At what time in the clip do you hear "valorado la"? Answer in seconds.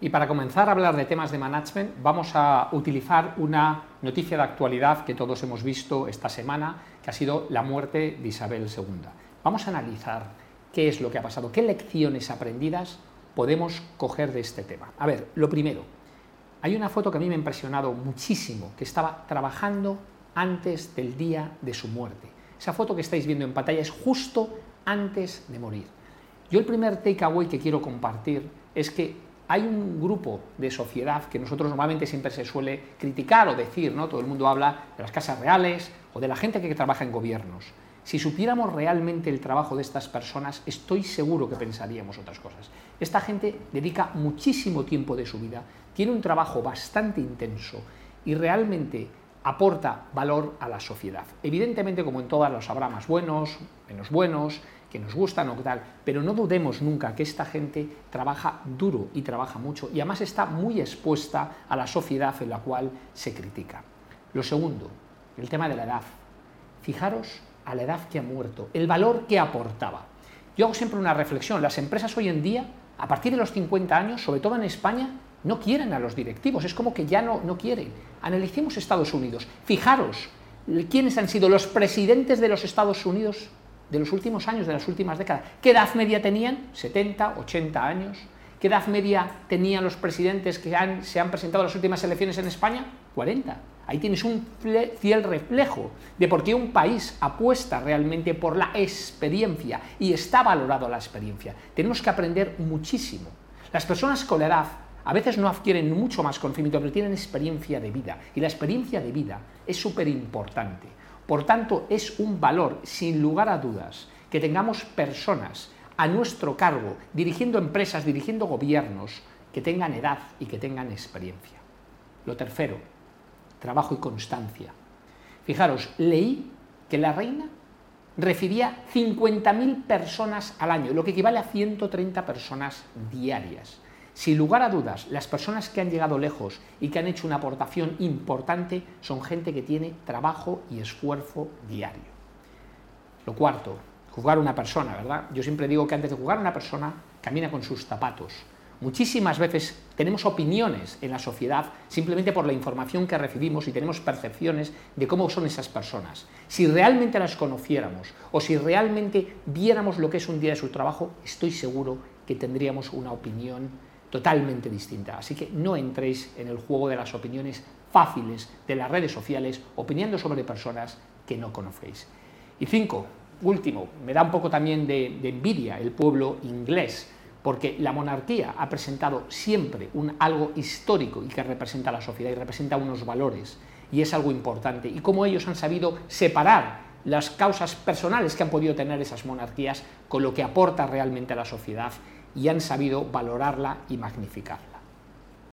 100.42-100.98